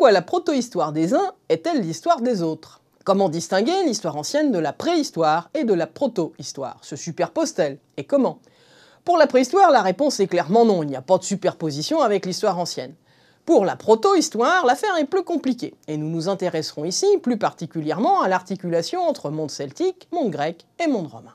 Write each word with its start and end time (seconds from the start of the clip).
Pourquoi 0.00 0.12
la 0.12 0.22
protohistoire 0.22 0.92
des 0.92 1.12
uns 1.12 1.34
est-elle 1.50 1.82
l'histoire 1.82 2.22
des 2.22 2.42
autres? 2.42 2.80
Comment 3.04 3.28
distinguer 3.28 3.84
l'histoire 3.84 4.16
ancienne 4.16 4.50
de 4.50 4.58
la 4.58 4.72
préhistoire 4.72 5.50
et 5.52 5.64
de 5.64 5.74
la 5.74 5.86
protohistoire? 5.86 6.78
Se 6.80 6.96
superpose-t-elle 6.96 7.76
Et 7.98 8.04
comment? 8.04 8.38
Pour 9.04 9.18
la 9.18 9.26
préhistoire, 9.26 9.70
la 9.70 9.82
réponse 9.82 10.18
est 10.18 10.26
clairement 10.26 10.64
non, 10.64 10.82
il 10.82 10.86
n'y 10.86 10.96
a 10.96 11.02
pas 11.02 11.18
de 11.18 11.24
superposition 11.24 12.00
avec 12.00 12.24
l'histoire 12.24 12.58
ancienne. 12.58 12.94
Pour 13.44 13.66
la 13.66 13.76
proto-histoire, 13.76 14.64
l'affaire 14.64 14.96
est 14.96 15.04
plus 15.04 15.22
compliquée, 15.22 15.74
et 15.86 15.98
nous 15.98 16.08
nous 16.08 16.30
intéresserons 16.30 16.86
ici 16.86 17.18
plus 17.22 17.36
particulièrement 17.36 18.22
à 18.22 18.28
l'articulation 18.28 19.02
entre 19.02 19.28
monde 19.28 19.50
celtique, 19.50 20.08
monde 20.12 20.30
grec 20.30 20.64
et 20.82 20.86
monde 20.86 21.08
romain. 21.08 21.34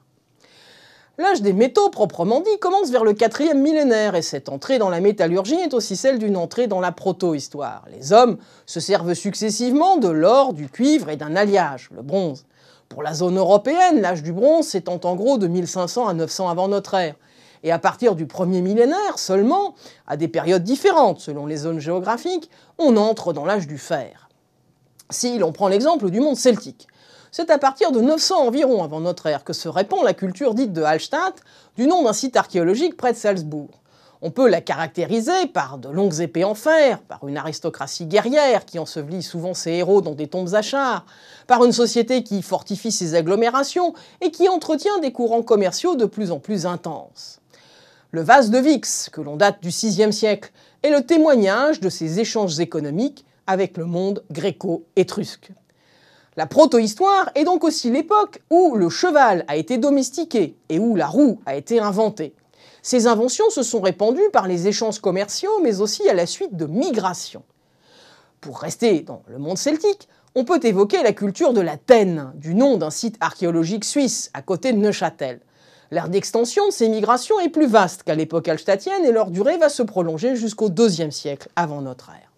L'âge 1.18 1.42
des 1.42 1.54
métaux 1.54 1.90
proprement 1.90 2.42
dit 2.42 2.60
commence 2.60 2.92
vers 2.92 3.06
le 3.06 3.14
quatrième 3.14 3.62
millénaire, 3.62 4.16
et 4.16 4.22
cette 4.22 4.50
entrée 4.50 4.80
dans 4.80 4.90
la 4.90 5.00
métallurgie 5.00 5.56
est 5.56 5.74
aussi 5.74 5.96
celle 5.96 6.20
d'une 6.20 6.36
entrée 6.36 6.68
dans 6.68 6.82
la 6.82 6.92
proto-histoire. 6.92 7.86
Les 7.90 8.12
hommes 8.12 8.38
se 8.66 8.82
servent 8.82 9.14
successivement 9.14 9.96
de 9.96 10.10
l'or, 10.10 10.52
du 10.52 10.68
cuivre 10.68 11.10
et 11.10 11.16
d'un 11.16 11.38
alliage, 11.38 11.90
le 11.96 12.02
bronze. 12.02 12.46
Pour 12.90 13.02
la 13.02 13.14
zone 13.14 13.38
européenne, 13.38 14.02
l'âge 14.02 14.24
du 14.24 14.34
bronze 14.34 14.68
s'étend 14.68 15.00
en 15.06 15.16
gros 15.16 15.38
de 15.38 15.48
1500 15.48 16.06
à 16.06 16.14
900 16.14 16.50
avant 16.50 16.68
notre 16.68 16.96
ère. 16.96 17.16
Et 17.64 17.72
à 17.72 17.80
partir 17.80 18.16
du 18.16 18.26
premier 18.26 18.62
millénaire 18.62 19.18
seulement, 19.18 19.74
à 20.08 20.18
des 20.18 20.28
périodes 20.28 20.64
différentes 20.64 21.22
selon 21.22 21.46
les 21.46 21.58
zones 21.58 21.80
géographiques, 21.80 22.50
on 22.78 22.98
entre 22.98 23.32
dans 23.32 23.46
l'âge 23.46 23.68
du 23.68 23.78
fer. 23.78 24.28
Si 25.10 25.38
l'on 25.38 25.54
prend 25.54 25.70
l'exemple 25.70 26.10
du 26.10 26.20
monde 26.20 26.36
celtique, 26.36 26.88
c'est 27.38 27.50
à 27.50 27.58
partir 27.58 27.92
de 27.92 28.00
900 28.00 28.48
environ 28.48 28.82
avant 28.82 29.02
notre 29.02 29.26
ère 29.26 29.44
que 29.44 29.52
se 29.52 29.68
répand 29.68 30.06
la 30.06 30.14
culture 30.14 30.54
dite 30.54 30.72
de 30.72 30.82
Hallstatt, 30.82 31.34
du 31.76 31.86
nom 31.86 32.02
d'un 32.02 32.14
site 32.14 32.38
archéologique 32.38 32.96
près 32.96 33.12
de 33.12 33.18
Salzbourg. 33.18 33.82
On 34.22 34.32
peut 34.32 34.48
la 34.48 34.62
caractériser 34.62 35.46
par 35.54 35.78
de 35.78 35.90
longues 35.90 36.22
épées 36.22 36.46
en 36.46 36.56
fer, 36.56 37.02
par 37.02 37.28
une 37.28 37.36
aristocratie 37.36 38.06
guerrière 38.06 38.64
qui 38.64 38.80
ensevelit 38.80 39.22
souvent 39.22 39.54
ses 39.54 39.72
héros 39.72 40.00
dans 40.00 40.14
des 40.14 40.28
tombes 40.28 40.56
à 40.56 40.62
chars, 40.62 41.06
par 41.46 41.66
une 41.66 41.74
société 41.74 42.24
qui 42.24 42.42
fortifie 42.42 42.94
ses 42.94 43.16
agglomérations 43.16 43.94
et 44.22 44.32
qui 44.32 44.48
entretient 44.48 45.00
des 45.00 45.12
courants 45.12 45.44
commerciaux 45.44 45.98
de 45.98 46.06
plus 46.06 46.32
en 46.32 46.40
plus 46.40 46.66
intenses. 46.66 47.42
Le 48.12 48.22
vase 48.22 48.50
de 48.50 48.60
Vix, 48.60 49.10
que 49.12 49.20
l'on 49.20 49.36
date 49.36 49.62
du 49.62 49.72
VIe 49.72 50.14
siècle, 50.14 50.54
est 50.84 50.90
le 50.90 51.06
témoignage 51.06 51.82
de 51.82 51.90
ces 51.90 52.22
échanges 52.22 52.62
économiques 52.62 53.26
avec 53.46 53.76
le 53.76 53.84
monde 53.84 54.24
gréco-étrusque. 54.32 55.52
La 56.38 56.48
protohistoire 56.48 57.32
est 57.36 57.46
donc 57.46 57.64
aussi 57.64 57.90
l'époque 57.90 58.42
où 58.50 58.76
le 58.76 58.90
cheval 58.90 59.46
a 59.48 59.56
été 59.56 59.78
domestiqué 59.78 60.58
et 60.68 60.80
où 60.80 60.96
la 60.96 61.08
roue 61.08 61.40
a 61.46 61.56
été 61.56 61.80
inventée. 61.80 62.34
Ces 62.82 63.08
inventions 63.08 63.50
se 63.50 63.64
sont 63.64 63.80
répandues 63.80 64.30
par 64.34 64.48
les 64.48 64.68
échanges 64.68 65.00
commerciaux, 65.00 65.62
mais 65.64 65.80
aussi 65.80 66.08
à 66.10 66.14
la 66.14 66.26
suite 66.26 66.58
de 66.58 66.66
migrations. 66.66 67.44
Pour 68.42 68.60
rester 68.60 69.00
dans 69.00 69.24
le 69.28 69.40
monde 69.40 69.58
celtique, 69.58 70.10
on 70.36 70.44
peut 70.44 70.60
évoquer 70.62 71.02
la 71.04 71.14
culture 71.14 71.54
de 71.54 71.62
la 71.62 71.78
Tène, 71.78 72.34
du 72.36 72.54
nom 72.54 72.78
d'un 72.78 72.92
site 72.92 73.16
archéologique 73.22 73.86
suisse 73.86 74.30
à 74.34 74.42
côté 74.42 74.74
de 74.74 74.78
Neuchâtel. 74.78 75.40
L'ère 75.90 76.10
d'extension 76.10 76.68
de 76.68 76.74
ces 76.74 76.90
migrations 76.90 77.40
est 77.40 77.50
plus 77.50 77.68
vaste 77.68 78.04
qu'à 78.04 78.16
l'époque 78.16 78.50
alstatienne 78.50 79.06
et 79.06 79.14
leur 79.14 79.32
durée 79.32 79.58
va 79.58 79.70
se 79.70 79.84
prolonger 79.84 80.36
jusqu'au 80.36 80.70
IIe 80.70 81.14
siècle 81.14 81.48
avant 81.56 81.82
notre 81.82 82.10
ère. 82.10 82.35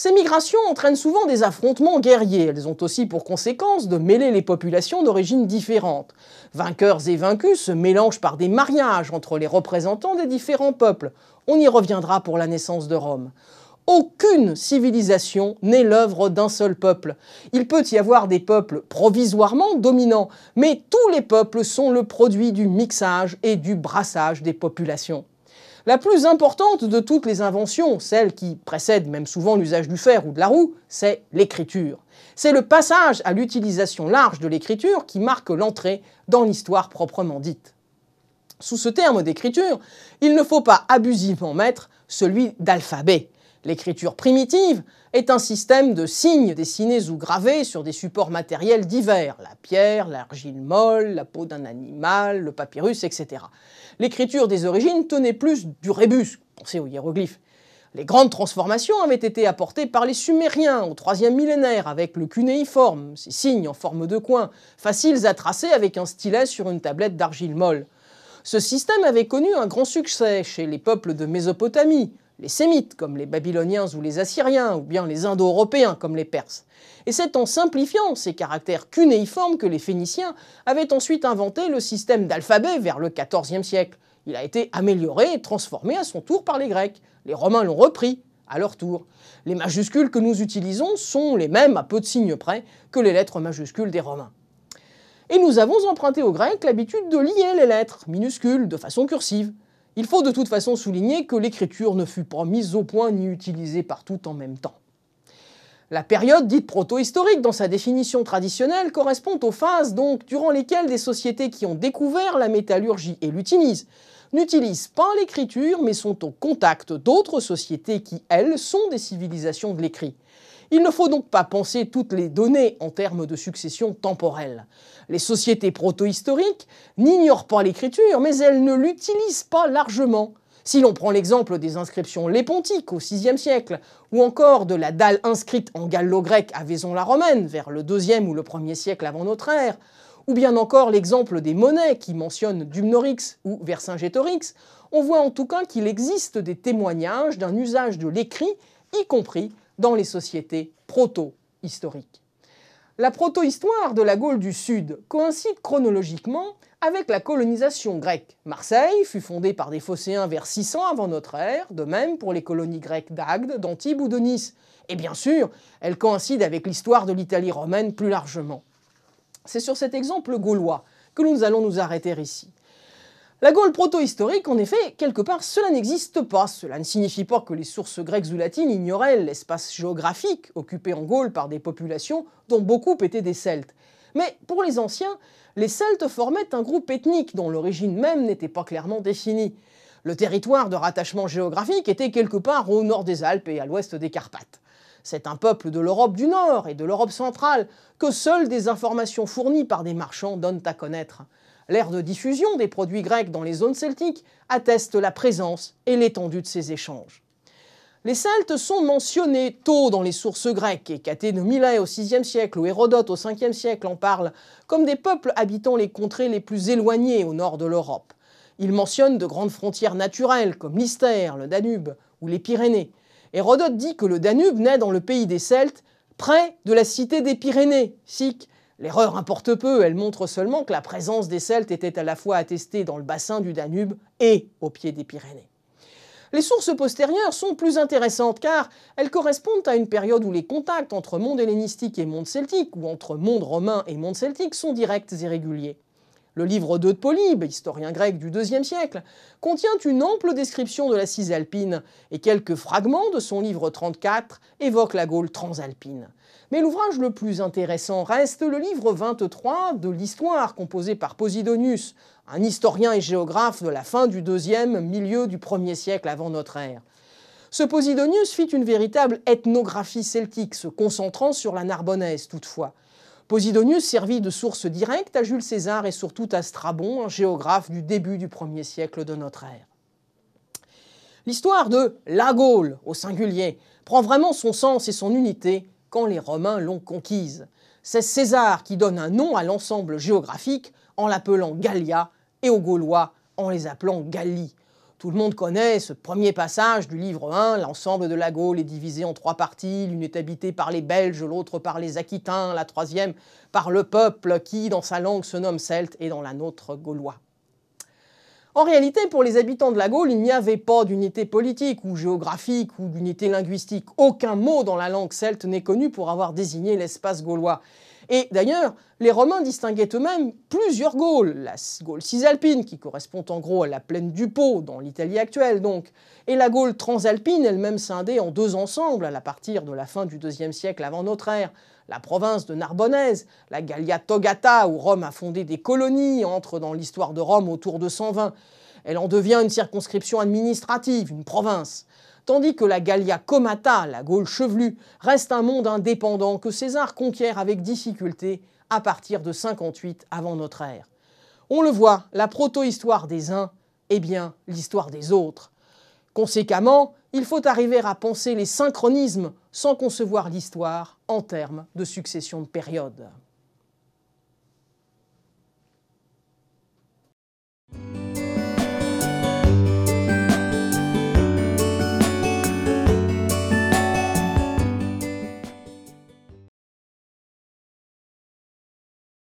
Ces 0.00 0.12
migrations 0.12 0.60
entraînent 0.70 0.94
souvent 0.94 1.26
des 1.26 1.42
affrontements 1.42 1.98
guerriers. 1.98 2.44
Elles 2.44 2.68
ont 2.68 2.76
aussi 2.82 3.04
pour 3.04 3.24
conséquence 3.24 3.88
de 3.88 3.98
mêler 3.98 4.30
les 4.30 4.42
populations 4.42 5.02
d'origines 5.02 5.48
différentes. 5.48 6.14
Vainqueurs 6.54 7.08
et 7.08 7.16
vaincus 7.16 7.60
se 7.60 7.72
mélangent 7.72 8.20
par 8.20 8.36
des 8.36 8.46
mariages 8.46 9.10
entre 9.12 9.38
les 9.38 9.48
représentants 9.48 10.14
des 10.14 10.28
différents 10.28 10.72
peuples. 10.72 11.10
On 11.48 11.56
y 11.56 11.66
reviendra 11.66 12.20
pour 12.20 12.38
la 12.38 12.46
naissance 12.46 12.86
de 12.86 12.94
Rome. 12.94 13.32
Aucune 13.88 14.54
civilisation 14.54 15.56
n'est 15.62 15.82
l'œuvre 15.82 16.28
d'un 16.28 16.48
seul 16.48 16.76
peuple. 16.76 17.16
Il 17.52 17.66
peut 17.66 17.82
y 17.90 17.98
avoir 17.98 18.28
des 18.28 18.38
peuples 18.38 18.82
provisoirement 18.88 19.74
dominants, 19.74 20.28
mais 20.54 20.80
tous 20.90 21.08
les 21.12 21.22
peuples 21.22 21.64
sont 21.64 21.90
le 21.90 22.04
produit 22.04 22.52
du 22.52 22.68
mixage 22.68 23.36
et 23.42 23.56
du 23.56 23.74
brassage 23.74 24.44
des 24.44 24.52
populations. 24.52 25.24
La 25.88 25.96
plus 25.96 26.26
importante 26.26 26.84
de 26.84 27.00
toutes 27.00 27.24
les 27.24 27.40
inventions, 27.40 27.98
celle 27.98 28.34
qui 28.34 28.56
précède 28.56 29.08
même 29.08 29.26
souvent 29.26 29.56
l'usage 29.56 29.88
du 29.88 29.96
fer 29.96 30.26
ou 30.26 30.32
de 30.32 30.38
la 30.38 30.48
roue, 30.48 30.74
c'est 30.86 31.22
l'écriture. 31.32 32.04
C'est 32.36 32.52
le 32.52 32.60
passage 32.60 33.22
à 33.24 33.32
l'utilisation 33.32 34.06
large 34.06 34.38
de 34.38 34.48
l'écriture 34.48 35.06
qui 35.06 35.18
marque 35.18 35.48
l'entrée 35.48 36.02
dans 36.28 36.44
l'histoire 36.44 36.90
proprement 36.90 37.40
dite. 37.40 37.72
Sous 38.60 38.76
ce 38.76 38.90
terme 38.90 39.22
d'écriture, 39.22 39.80
il 40.20 40.34
ne 40.34 40.42
faut 40.42 40.60
pas 40.60 40.84
abusivement 40.90 41.54
mettre 41.54 41.88
celui 42.06 42.52
d'alphabet. 42.60 43.30
L'écriture 43.64 44.14
primitive 44.14 44.82
est 45.14 45.30
un 45.30 45.38
système 45.38 45.94
de 45.94 46.06
signes 46.06 46.54
dessinés 46.54 47.08
ou 47.08 47.16
gravés 47.16 47.64
sur 47.64 47.82
des 47.82 47.92
supports 47.92 48.30
matériels 48.30 48.86
divers, 48.86 49.36
la 49.40 49.54
pierre, 49.62 50.06
l'argile 50.06 50.60
molle, 50.60 51.14
la 51.14 51.24
peau 51.24 51.46
d'un 51.46 51.64
animal, 51.64 52.40
le 52.40 52.52
papyrus, 52.52 53.04
etc. 53.04 53.42
L'écriture 54.00 54.46
des 54.46 54.64
origines 54.64 55.08
tenait 55.08 55.32
plus 55.32 55.66
du 55.66 55.90
rébus, 55.90 56.38
pensez 56.56 56.78
aux 56.78 56.86
hiéroglyphes. 56.86 57.40
Les 57.94 58.04
grandes 58.04 58.30
transformations 58.30 59.00
avaient 59.02 59.16
été 59.16 59.46
apportées 59.46 59.86
par 59.86 60.06
les 60.06 60.14
Sumériens 60.14 60.84
au 60.84 60.94
troisième 60.94 61.34
millénaire 61.34 61.88
avec 61.88 62.16
le 62.16 62.26
cunéiforme, 62.26 63.16
ces 63.16 63.32
signes 63.32 63.66
en 63.66 63.74
forme 63.74 64.06
de 64.06 64.18
coin, 64.18 64.50
faciles 64.76 65.26
à 65.26 65.34
tracer 65.34 65.68
avec 65.68 65.96
un 65.96 66.06
stylet 66.06 66.46
sur 66.46 66.70
une 66.70 66.80
tablette 66.80 67.16
d'argile 67.16 67.56
molle. 67.56 67.86
Ce 68.44 68.60
système 68.60 69.02
avait 69.04 69.26
connu 69.26 69.52
un 69.54 69.66
grand 69.66 69.84
succès 69.84 70.44
chez 70.44 70.66
les 70.66 70.78
peuples 70.78 71.14
de 71.14 71.26
Mésopotamie, 71.26 72.12
les 72.40 72.48
Sémites 72.48 72.94
comme 72.94 73.16
les 73.16 73.26
Babyloniens 73.26 73.86
ou 73.94 74.00
les 74.00 74.18
Assyriens, 74.18 74.76
ou 74.76 74.80
bien 74.80 75.06
les 75.06 75.26
Indo-Européens 75.26 75.96
comme 75.98 76.14
les 76.14 76.24
Perses. 76.24 76.66
Et 77.06 77.12
c'est 77.12 77.36
en 77.36 77.46
simplifiant 77.46 78.14
ces 78.14 78.34
caractères 78.34 78.90
cunéiformes 78.90 79.58
que 79.58 79.66
les 79.66 79.78
Phéniciens 79.78 80.34
avaient 80.64 80.92
ensuite 80.92 81.24
inventé 81.24 81.68
le 81.68 81.80
système 81.80 82.26
d'alphabet 82.26 82.78
vers 82.78 82.98
le 82.98 83.08
XIVe 83.08 83.62
siècle. 83.62 83.98
Il 84.26 84.36
a 84.36 84.44
été 84.44 84.68
amélioré 84.72 85.32
et 85.32 85.42
transformé 85.42 85.96
à 85.96 86.04
son 86.04 86.20
tour 86.20 86.44
par 86.44 86.58
les 86.58 86.68
Grecs. 86.68 87.02
Les 87.26 87.34
Romains 87.34 87.64
l'ont 87.64 87.74
repris 87.74 88.22
à 88.46 88.58
leur 88.58 88.76
tour. 88.76 89.06
Les 89.44 89.54
majuscules 89.54 90.10
que 90.10 90.18
nous 90.18 90.40
utilisons 90.40 90.96
sont 90.96 91.36
les 91.36 91.48
mêmes, 91.48 91.76
à 91.76 91.82
peu 91.82 92.00
de 92.00 92.04
signes 92.04 92.36
près, 92.36 92.64
que 92.92 93.00
les 93.00 93.12
lettres 93.12 93.40
majuscules 93.40 93.90
des 93.90 94.00
Romains. 94.00 94.30
Et 95.30 95.38
nous 95.38 95.58
avons 95.58 95.76
emprunté 95.88 96.22
aux 96.22 96.32
Grecs 96.32 96.64
l'habitude 96.64 97.08
de 97.10 97.18
lier 97.18 97.54
les 97.56 97.66
lettres 97.66 98.04
minuscules 98.06 98.68
de 98.68 98.76
façon 98.76 99.06
cursive. 99.06 99.52
Il 99.98 100.06
faut 100.06 100.22
de 100.22 100.30
toute 100.30 100.46
façon 100.46 100.76
souligner 100.76 101.26
que 101.26 101.34
l'écriture 101.34 101.96
ne 101.96 102.04
fut 102.04 102.22
pas 102.22 102.44
mise 102.44 102.76
au 102.76 102.84
point 102.84 103.10
ni 103.10 103.26
utilisée 103.26 103.82
partout 103.82 104.20
en 104.28 104.32
même 104.32 104.56
temps. 104.56 104.76
La 105.90 106.04
période 106.04 106.46
dite 106.46 106.68
proto-historique 106.68 107.40
dans 107.40 107.50
sa 107.50 107.66
définition 107.66 108.22
traditionnelle 108.22 108.92
correspond 108.92 109.40
aux 109.42 109.50
phases 109.50 109.94
donc 109.94 110.24
durant 110.24 110.52
lesquelles 110.52 110.86
des 110.86 110.98
sociétés 110.98 111.50
qui 111.50 111.66
ont 111.66 111.74
découvert 111.74 112.38
la 112.38 112.48
métallurgie 112.48 113.18
et 113.22 113.32
l'utilisent 113.32 113.88
n'utilisent 114.32 114.86
pas 114.86 115.08
l'écriture 115.18 115.82
mais 115.82 115.94
sont 115.94 116.24
au 116.24 116.30
contact 116.30 116.92
d'autres 116.92 117.40
sociétés 117.40 118.00
qui, 118.00 118.22
elles, 118.28 118.56
sont 118.56 118.88
des 118.92 118.98
civilisations 118.98 119.74
de 119.74 119.82
l'écrit. 119.82 120.14
Il 120.70 120.82
ne 120.82 120.90
faut 120.90 121.08
donc 121.08 121.28
pas 121.28 121.44
penser 121.44 121.86
toutes 121.86 122.12
les 122.12 122.28
données 122.28 122.76
en 122.80 122.90
termes 122.90 123.24
de 123.24 123.36
succession 123.36 123.94
temporelle. 123.94 124.66
Les 125.08 125.18
sociétés 125.18 125.70
proto-historiques 125.70 126.68
n'ignorent 126.98 127.46
pas 127.46 127.62
l'écriture, 127.62 128.20
mais 128.20 128.36
elles 128.38 128.62
ne 128.62 128.74
l'utilisent 128.74 129.44
pas 129.44 129.66
largement. 129.66 130.34
Si 130.64 130.82
l'on 130.82 130.92
prend 130.92 131.10
l'exemple 131.10 131.58
des 131.58 131.78
inscriptions 131.78 132.28
lépontiques 132.28 132.92
au 132.92 132.98
VIe 132.98 133.38
siècle, 133.38 133.80
ou 134.12 134.22
encore 134.22 134.66
de 134.66 134.74
la 134.74 134.92
dalle 134.92 135.20
inscrite 135.22 135.70
en 135.72 135.86
gallo-grec 135.86 136.50
à 136.52 136.64
Vaison-la-Romaine 136.64 137.46
vers 137.46 137.70
le 137.70 137.80
IIe 137.80 138.20
ou 138.26 138.34
le 138.34 138.42
1er 138.42 138.74
siècle 138.74 139.06
avant 139.06 139.24
notre 139.24 139.48
ère, 139.48 139.78
ou 140.26 140.34
bien 140.34 140.58
encore 140.58 140.90
l'exemple 140.90 141.40
des 141.40 141.54
monnaies 141.54 141.96
qui 141.96 142.12
mentionnent 142.12 142.64
Dumnorix 142.64 143.38
ou 143.46 143.58
Vercingétorix, 143.62 144.54
on 144.92 145.02
voit 145.02 145.20
en 145.20 145.30
tout 145.30 145.46
cas 145.46 145.64
qu'il 145.64 145.86
existe 145.86 146.36
des 146.36 146.56
témoignages 146.56 147.38
d'un 147.38 147.56
usage 147.56 147.96
de 147.96 148.08
l'écrit, 148.08 148.52
y 149.00 149.06
compris 149.06 149.50
dans 149.78 149.94
les 149.94 150.04
sociétés 150.04 150.72
proto-historiques. 150.86 152.22
La 152.98 153.12
proto-histoire 153.12 153.94
de 153.94 154.02
la 154.02 154.16
Gaule 154.16 154.40
du 154.40 154.52
Sud 154.52 154.98
coïncide 155.06 155.60
chronologiquement 155.62 156.56
avec 156.80 157.08
la 157.08 157.20
colonisation 157.20 157.98
grecque. 157.98 158.36
Marseille 158.44 159.04
fut 159.04 159.20
fondée 159.20 159.52
par 159.52 159.70
des 159.70 159.80
Phocéens 159.80 160.26
vers 160.26 160.46
600 160.46 160.84
avant 160.84 161.06
notre 161.06 161.36
ère, 161.36 161.66
de 161.70 161.84
même 161.84 162.18
pour 162.18 162.32
les 162.32 162.42
colonies 162.42 162.80
grecques 162.80 163.12
d'Agde, 163.12 163.58
d'Antibes 163.58 164.00
ou 164.00 164.08
de 164.08 164.18
Nice. 164.18 164.54
Et 164.88 164.96
bien 164.96 165.14
sûr, 165.14 165.50
elle 165.80 165.96
coïncide 165.96 166.42
avec 166.42 166.66
l'histoire 166.66 167.06
de 167.06 167.12
l'Italie 167.12 167.52
romaine 167.52 167.94
plus 167.94 168.08
largement. 168.08 168.64
C'est 169.44 169.60
sur 169.60 169.76
cet 169.76 169.94
exemple 169.94 170.36
gaulois 170.38 170.84
que 171.14 171.22
nous 171.22 171.44
allons 171.44 171.60
nous 171.60 171.78
arrêter 171.78 172.14
ici. 172.20 172.50
La 173.40 173.52
Gaule 173.52 173.70
proto-historique, 173.70 174.48
en 174.48 174.58
effet, 174.58 174.96
quelque 174.96 175.22
part, 175.22 175.44
cela 175.44 175.70
n'existe 175.70 176.22
pas. 176.22 176.48
Cela 176.48 176.76
ne 176.76 176.82
signifie 176.82 177.22
pas 177.22 177.40
que 177.40 177.54
les 177.54 177.62
sources 177.62 178.00
grecques 178.00 178.26
ou 178.32 178.36
latines 178.36 178.68
ignoraient 178.68 179.16
l'espace 179.16 179.72
géographique 179.72 180.50
occupé 180.56 180.92
en 180.92 181.02
Gaule 181.02 181.32
par 181.32 181.48
des 181.48 181.60
populations 181.60 182.26
dont 182.48 182.60
beaucoup 182.60 182.98
étaient 183.00 183.22
des 183.22 183.34
Celtes. 183.34 183.76
Mais 184.16 184.36
pour 184.48 184.64
les 184.64 184.80
anciens, 184.80 185.16
les 185.54 185.68
Celtes 185.68 186.08
formaient 186.08 186.52
un 186.52 186.62
groupe 186.62 186.90
ethnique 186.90 187.36
dont 187.36 187.48
l'origine 187.48 187.96
même 187.96 188.26
n'était 188.26 188.48
pas 188.48 188.64
clairement 188.64 189.00
définie. 189.00 189.54
Le 190.02 190.16
territoire 190.16 190.68
de 190.68 190.74
rattachement 190.74 191.28
géographique 191.28 191.88
était 191.88 192.10
quelque 192.10 192.38
part 192.38 192.68
au 192.68 192.82
nord 192.82 193.04
des 193.04 193.22
Alpes 193.22 193.46
et 193.46 193.60
à 193.60 193.66
l'ouest 193.66 193.94
des 193.94 194.10
Carpates. 194.10 194.60
C'est 195.04 195.28
un 195.28 195.36
peuple 195.36 195.70
de 195.70 195.78
l'Europe 195.78 196.16
du 196.16 196.26
Nord 196.26 196.66
et 196.66 196.74
de 196.74 196.84
l'Europe 196.84 197.12
centrale 197.12 197.68
que 198.00 198.10
seules 198.10 198.48
des 198.48 198.66
informations 198.66 199.26
fournies 199.26 199.64
par 199.64 199.84
des 199.84 199.94
marchands 199.94 200.36
donnent 200.36 200.62
à 200.64 200.74
connaître. 200.74 201.22
L'ère 201.70 201.90
de 201.90 202.00
diffusion 202.00 202.56
des 202.56 202.66
produits 202.66 203.02
grecs 203.02 203.30
dans 203.30 203.42
les 203.42 203.52
zones 203.52 203.74
celtiques 203.74 204.24
atteste 204.48 204.94
la 204.94 205.10
présence 205.10 205.76
et 205.84 205.96
l'étendue 205.96 206.40
de 206.40 206.46
ces 206.46 206.72
échanges. 206.72 207.22
Les 208.04 208.14
Celtes 208.14 208.56
sont 208.56 208.82
mentionnés 208.82 209.58
tôt 209.64 209.90
dans 209.90 210.00
les 210.00 210.12
sources 210.12 210.46
grecques, 210.46 210.88
et 210.88 210.98
Caté 210.98 211.32
de 211.32 211.42
Milet 211.42 211.78
au 211.78 211.84
VIe 211.84 212.24
siècle 212.24 212.58
ou 212.58 212.64
Hérodote 212.64 213.10
au 213.10 213.16
Ve 213.16 213.52
siècle 213.52 213.86
en 213.86 213.96
parle, 213.96 214.32
comme 214.66 214.86
des 214.86 214.96
peuples 214.96 215.32
habitant 215.36 215.76
les 215.76 215.90
contrées 215.90 216.30
les 216.30 216.40
plus 216.40 216.70
éloignées 216.70 217.24
au 217.24 217.34
nord 217.34 217.58
de 217.58 217.66
l'Europe. 217.66 218.14
Il 218.58 218.72
mentionne 218.72 219.18
de 219.18 219.26
grandes 219.26 219.50
frontières 219.50 219.94
naturelles 219.94 220.56
comme 220.56 220.78
l'Istère, 220.78 221.36
le 221.36 221.48
Danube 221.48 221.90
ou 222.22 222.28
les 222.28 222.38
Pyrénées. 222.38 222.92
Hérodote 223.34 223.76
dit 223.76 223.94
que 223.94 224.06
le 224.06 224.20
Danube 224.20 224.58
naît 224.58 224.78
dans 224.78 224.90
le 224.90 225.00
pays 225.00 225.26
des 225.26 225.38
Celtes, 225.38 225.84
près 226.16 226.56
de 226.64 226.72
la 226.72 226.84
cité 226.84 227.20
des 227.20 227.34
Pyrénées, 227.34 227.94
Sic. 228.06 228.48
L'erreur 228.80 229.16
importe 229.16 229.54
peu, 229.56 229.82
elle 229.82 229.96
montre 229.96 230.28
seulement 230.28 230.62
que 230.62 230.72
la 230.72 230.80
présence 230.80 231.26
des 231.26 231.40
Celtes 231.40 231.72
était 231.72 231.98
à 231.98 232.04
la 232.04 232.14
fois 232.14 232.36
attestée 232.36 232.84
dans 232.84 232.96
le 232.96 233.02
bassin 233.02 233.40
du 233.40 233.52
Danube 233.52 233.94
et 234.20 234.48
au 234.60 234.70
pied 234.70 234.92
des 234.92 235.02
Pyrénées. 235.02 235.48
Les 236.32 236.42
sources 236.42 236.76
postérieures 236.76 237.32
sont 237.32 237.56
plus 237.56 237.76
intéressantes 237.76 238.38
car 238.38 238.68
elles 238.96 239.10
correspondent 239.10 239.66
à 239.66 239.74
une 239.74 239.88
période 239.88 240.24
où 240.24 240.30
les 240.30 240.44
contacts 240.44 240.92
entre 240.92 241.18
monde 241.18 241.40
hellénistique 241.40 241.98
et 241.98 242.06
monde 242.06 242.28
celtique, 242.28 242.76
ou 242.76 242.86
entre 242.86 243.16
monde 243.16 243.42
romain 243.42 243.82
et 243.88 243.96
monde 243.96 244.14
celtique, 244.14 244.54
sont 244.54 244.74
directs 244.74 245.12
et 245.12 245.26
réguliers. 245.26 245.76
Le 246.34 246.44
livre 246.44 246.78
2 246.78 246.92
de 246.92 246.98
Polybe, 246.98 247.42
historien 247.42 247.90
grec 247.90 248.16
du 248.16 248.30
IIe 248.30 248.64
siècle, 248.64 249.02
contient 249.40 249.76
une 249.84 250.04
ample 250.04 250.34
description 250.34 250.88
de 250.88 250.94
la 250.94 251.06
Cisalpine 251.06 251.82
et 252.12 252.20
quelques 252.20 252.54
fragments 252.54 253.10
de 253.12 253.18
son 253.18 253.40
livre 253.40 253.70
34 253.70 254.40
évoquent 254.60 254.94
la 254.94 255.06
Gaule 255.06 255.30
transalpine. 255.30 256.08
Mais 256.50 256.62
l'ouvrage 256.62 256.98
le 256.98 257.10
plus 257.10 257.42
intéressant 257.42 258.04
reste 258.04 258.40
le 258.42 258.58
livre 258.58 258.92
23 258.92 259.74
de 259.74 259.90
l'Histoire, 259.90 260.54
composé 260.54 260.94
par 260.94 261.14
Posidonius, 261.14 261.94
un 262.26 262.42
historien 262.42 262.92
et 262.92 263.02
géographe 263.02 263.62
de 263.62 263.68
la 263.68 263.84
fin 263.84 264.06
du 264.06 264.22
deuxième, 264.22 264.80
milieu 264.80 265.26
du 265.26 265.36
premier 265.36 265.74
siècle 265.74 266.08
avant 266.08 266.30
notre 266.30 266.56
ère. 266.56 266.80
Ce 267.50 267.62
Posidonius 267.62 268.30
fit 268.30 268.44
une 268.44 268.64
véritable 268.64 269.20
ethnographie 269.26 270.04
celtique, 270.04 270.54
se 270.54 270.68
concentrant 270.68 271.32
sur 271.32 271.54
la 271.54 271.64
Narbonnaise 271.64 272.28
toutefois. 272.28 272.72
Posidonius 273.26 273.84
servit 273.84 274.22
de 274.22 274.30
source 274.30 274.64
directe 274.64 275.16
à 275.16 275.22
Jules 275.22 275.42
César 275.42 275.84
et 275.84 275.92
surtout 275.92 276.30
à 276.32 276.40
Strabon, 276.40 277.04
un 277.04 277.08
géographe 277.10 277.70
du 277.70 277.82
début 277.82 278.16
du 278.16 278.28
premier 278.28 278.64
siècle 278.64 279.04
de 279.04 279.14
notre 279.14 279.44
ère. 279.44 279.66
L'histoire 281.26 281.68
de 281.68 281.98
la 282.06 282.32
Gaule, 282.32 282.78
au 282.86 282.94
singulier, 282.94 283.58
prend 283.84 284.00
vraiment 284.00 284.32
son 284.32 284.54
sens 284.54 284.88
et 284.88 284.92
son 284.92 285.14
unité 285.14 285.68
quand 285.90 286.06
les 286.06 286.18
Romains 286.18 286.58
l'ont 286.58 286.80
conquise. 286.80 287.46
C'est 287.82 288.02
César 288.02 288.62
qui 288.62 288.76
donne 288.76 288.98
un 288.98 289.10
nom 289.10 289.36
à 289.36 289.42
l'ensemble 289.42 289.98
géographique 289.98 290.72
en 290.96 291.08
l'appelant 291.08 291.54
Gallia 291.54 292.10
et 292.42 292.50
aux 292.50 292.60
Gaulois 292.60 293.12
en 293.36 293.50
les 293.50 293.66
appelant 293.66 294.00
Gallie. 294.00 294.54
Tout 294.98 295.12
le 295.12 295.16
monde 295.16 295.36
connaît 295.36 295.78
ce 295.78 295.92
premier 295.92 296.32
passage 296.32 296.88
du 296.88 296.98
livre 296.98 297.32
1. 297.32 297.58
L'ensemble 297.58 298.08
de 298.08 298.16
la 298.16 298.32
Gaule 298.32 298.58
est 298.58 298.64
divisé 298.64 299.04
en 299.04 299.14
trois 299.14 299.36
parties. 299.36 299.86
L'une 299.86 300.02
est 300.02 300.16
habitée 300.16 300.50
par 300.50 300.72
les 300.72 300.82
Belges, 300.82 301.22
l'autre 301.22 301.60
par 301.60 301.78
les 301.78 301.98
Aquitains, 301.98 302.52
la 302.52 302.64
troisième 302.64 303.14
par 303.52 303.70
le 303.70 303.84
peuple 303.84 304.40
qui, 304.40 304.70
dans 304.70 304.82
sa 304.82 304.98
langue, 304.98 305.24
se 305.24 305.36
nomme 305.36 305.60
celte 305.60 305.96
et 306.00 306.08
dans 306.08 306.20
la 306.20 306.34
nôtre 306.34 306.74
gaulois. 306.74 307.20
En 308.54 308.64
réalité, 308.64 309.00
pour 309.10 309.22
les 309.22 309.36
habitants 309.36 309.72
de 309.72 309.78
la 309.78 309.88
Gaule, 309.88 310.10
il 310.10 310.20
n'y 310.20 310.32
avait 310.32 310.56
pas 310.56 310.84
d'unité 310.84 311.24
politique 311.24 311.84
ou 311.84 311.96
géographique 311.96 312.70
ou 312.78 312.88
d'unité 312.88 313.28
linguistique. 313.28 313.86
Aucun 313.96 314.36
mot 314.36 314.64
dans 314.64 314.76
la 314.76 314.88
langue 314.88 315.12
celte 315.12 315.44
n'est 315.44 315.62
connu 315.62 315.90
pour 315.90 316.10
avoir 316.10 316.32
désigné 316.32 316.76
l'espace 316.76 317.22
gaulois. 317.22 317.60
Et 318.08 318.26
d'ailleurs, 318.32 318.74
les 319.00 319.10
Romains 319.10 319.42
distinguaient 319.42 319.90
eux-mêmes 319.94 320.32
plusieurs 320.48 320.96
Gaules. 320.96 321.34
La 321.36 321.54
Gaule 321.82 322.00
cisalpine, 322.00 322.64
qui 322.64 322.78
correspond 322.78 323.24
en 323.28 323.38
gros 323.38 323.64
à 323.64 323.68
la 323.68 323.80
plaine 323.80 324.12
du 324.12 324.28
Pô, 324.28 324.62
dans 324.62 324.80
l'Italie 324.80 325.18
actuelle 325.18 325.60
donc, 325.60 325.92
et 326.26 326.34
la 326.34 326.48
Gaule 326.48 326.74
transalpine, 326.74 327.44
elle-même 327.44 327.78
scindée 327.78 328.18
en 328.18 328.30
deux 328.30 328.54
ensembles 328.54 329.04
à 329.04 329.20
partir 329.20 329.62
de 329.62 329.72
la 329.72 329.84
fin 329.84 330.06
du 330.06 330.18
IIe 330.18 330.54
siècle 330.54 330.84
avant 330.84 331.02
notre 331.02 331.28
ère. 331.28 331.52
La 331.88 332.00
province 332.00 332.44
de 332.44 332.54
Narbonnaise, 332.54 333.26
la 333.50 333.62
Gallia 333.62 333.98
Togata, 333.98 334.68
où 334.68 334.76
Rome 334.76 335.04
a 335.04 335.10
fondé 335.10 335.44
des 335.44 335.56
colonies, 335.58 336.24
entre 336.24 336.58
dans 336.58 336.74
l'histoire 336.74 337.14
de 337.14 337.20
Rome 337.22 337.48
autour 337.48 337.78
de 337.78 337.88
120. 337.88 338.34
Elle 338.84 338.98
en 338.98 339.08
devient 339.08 339.40
une 339.42 339.48
circonscription 339.48 340.20
administrative, 340.20 341.10
une 341.10 341.24
province. 341.24 341.86
Tandis 342.26 342.54
que 342.54 342.66
la 342.66 342.80
Gallia 342.80 343.16
Comata, 343.16 343.86
la 343.86 344.02
Gaule 344.02 344.26
chevelue, 344.26 344.76
reste 345.00 345.32
un 345.32 345.40
monde 345.40 345.66
indépendant 345.66 346.36
que 346.36 346.50
César 346.50 346.94
conquiert 346.94 347.38
avec 347.38 347.62
difficulté 347.62 348.42
à 348.68 348.82
partir 348.82 349.20
de 349.20 349.32
58 349.32 350.06
avant 350.10 350.36
notre 350.36 350.60
ère. 350.60 350.90
On 351.48 351.62
le 351.62 351.70
voit, 351.70 352.04
la 352.12 352.28
proto-histoire 352.28 353.06
des 353.06 353.32
uns 353.32 353.50
est 353.88 354.00
bien 354.00 354.34
l'histoire 354.46 354.90
des 354.90 355.12
autres. 355.12 355.52
Conséquemment, 356.12 356.92
il 357.14 357.24
faut 357.24 357.46
arriver 357.48 357.80
à 357.82 357.94
penser 357.94 358.34
les 358.34 358.44
synchronismes 358.44 359.32
sans 359.58 359.74
concevoir 359.74 360.30
l'histoire 360.30 361.00
en 361.08 361.20
termes 361.20 361.66
de 361.74 361.84
succession 361.84 362.40
de 362.40 362.46
périodes. 362.46 363.08